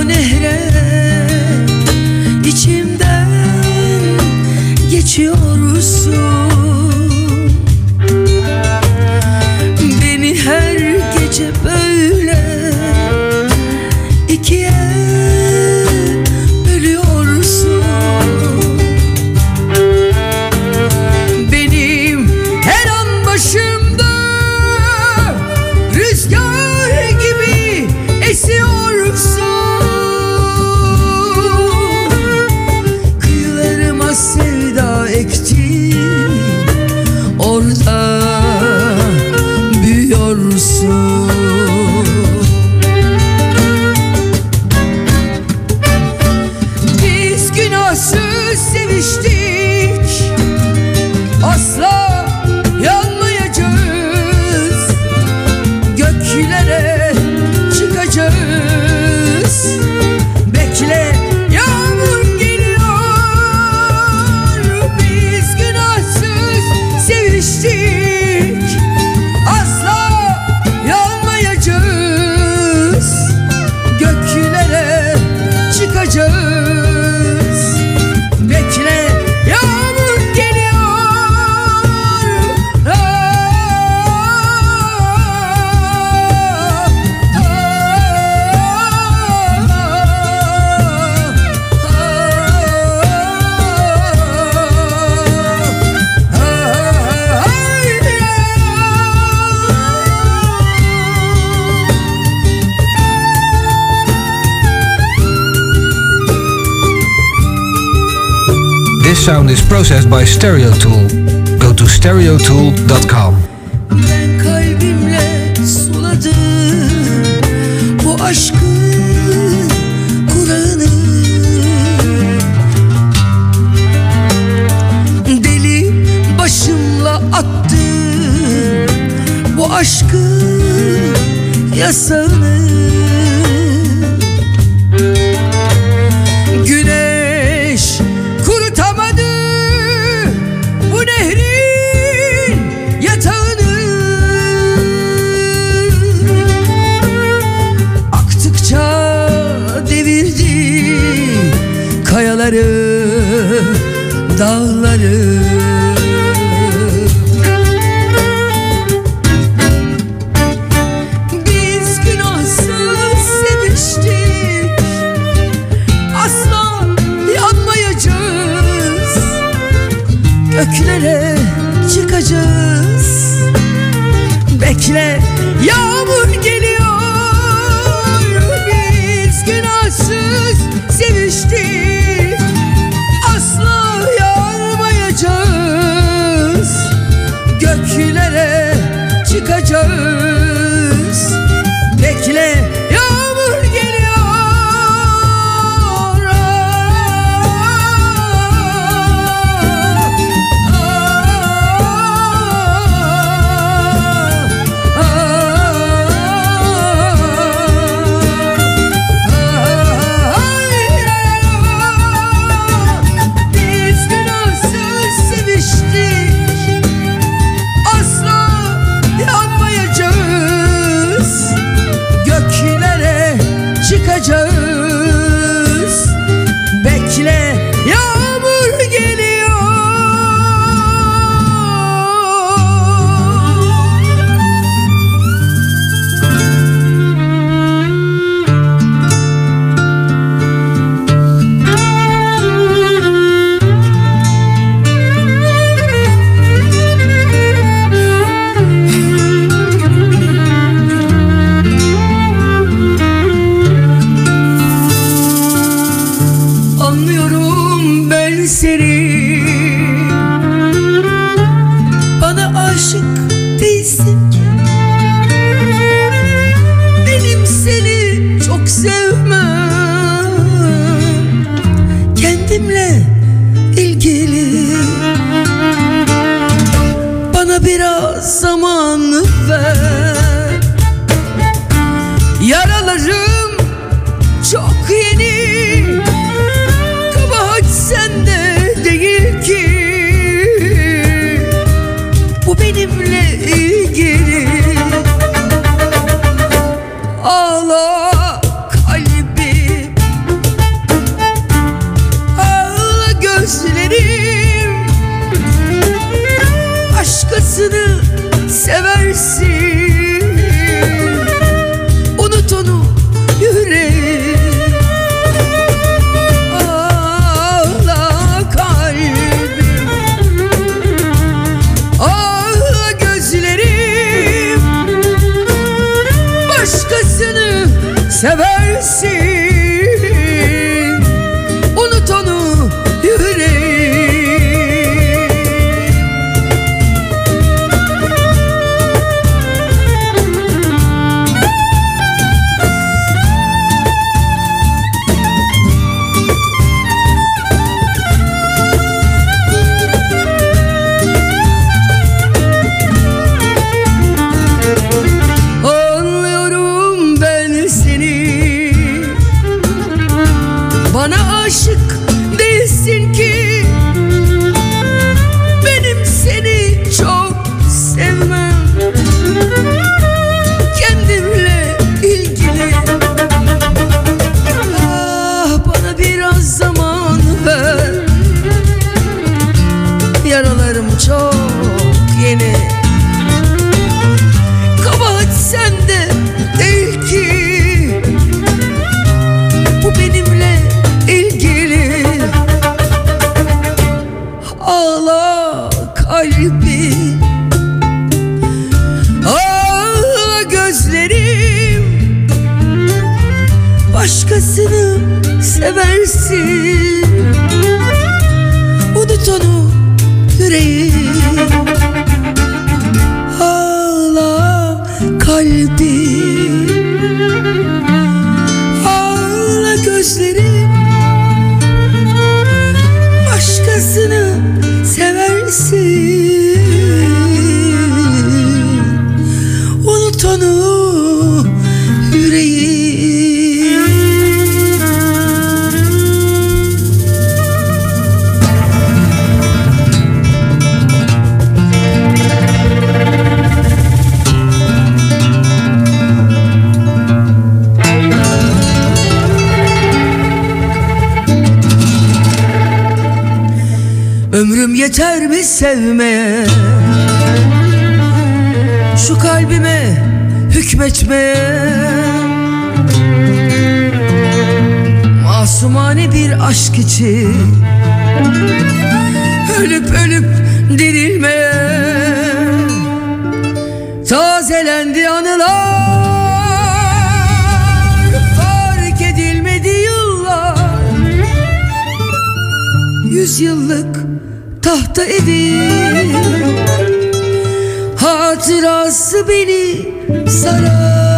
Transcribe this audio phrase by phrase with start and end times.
[0.00, 0.39] उन्हें
[109.20, 111.06] sound is processed by Stereo Tool.
[111.58, 113.50] Go to stereotool.com.
[127.32, 128.86] Attım
[129.56, 131.14] bu aşkın
[131.76, 132.79] yasağını
[154.40, 155.38] dağları.
[161.46, 164.80] Biz günahsız seviştik.
[166.16, 166.86] Asla
[167.34, 169.18] yanmayacağız.
[170.50, 171.38] Göklere
[171.94, 173.36] çıkacağız.
[174.60, 175.19] Bekle.
[396.20, 396.92] kalbi.
[399.26, 401.84] Ah gözlerim
[403.94, 404.98] Başkasını
[405.42, 407.04] seversin.
[408.96, 409.70] Unut onu
[410.38, 410.99] yüreğim.
[454.90, 456.46] Yeter mi sevmeye?
[459.06, 460.04] Şu kalbime
[460.50, 461.36] hükmetmeye?
[465.24, 467.64] Masumane bir aşk için
[469.60, 470.28] Ölüp ölüp
[470.78, 471.52] dirilmeye?
[474.08, 476.00] Tazelendi anılar
[478.36, 480.56] Fark edilmedi yıllar.
[483.10, 484.10] Yüzyıllık
[484.70, 485.52] tahta evi
[487.96, 489.92] Hatırası beni
[490.28, 491.09] sarar.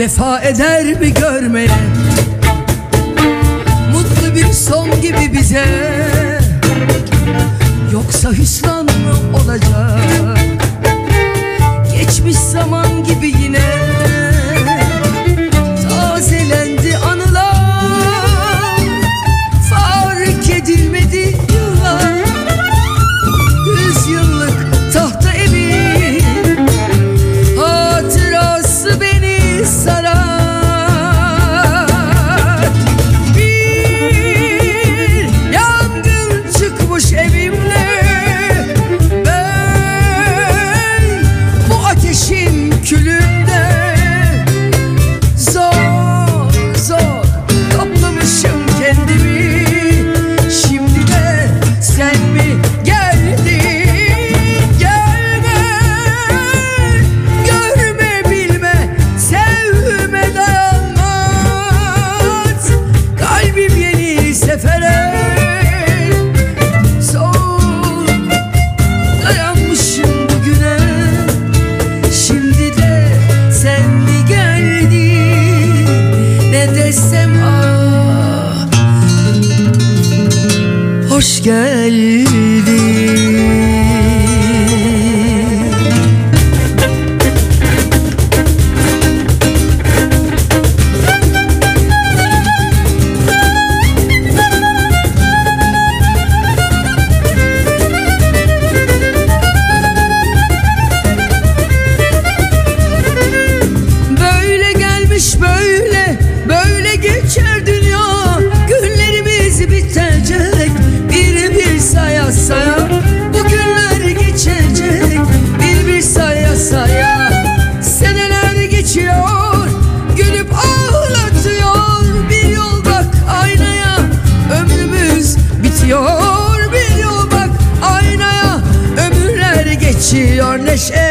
[0.00, 1.68] vefa eder mi görmeye?
[3.92, 6.09] Mutlu bir son gibi bize.
[7.92, 9.98] Yoksa hüsran mı olacak?
[11.92, 13.79] Geçmiş zaman gibi yine
[81.42, 82.89] geldi.
[130.12, 131.09] yaşı or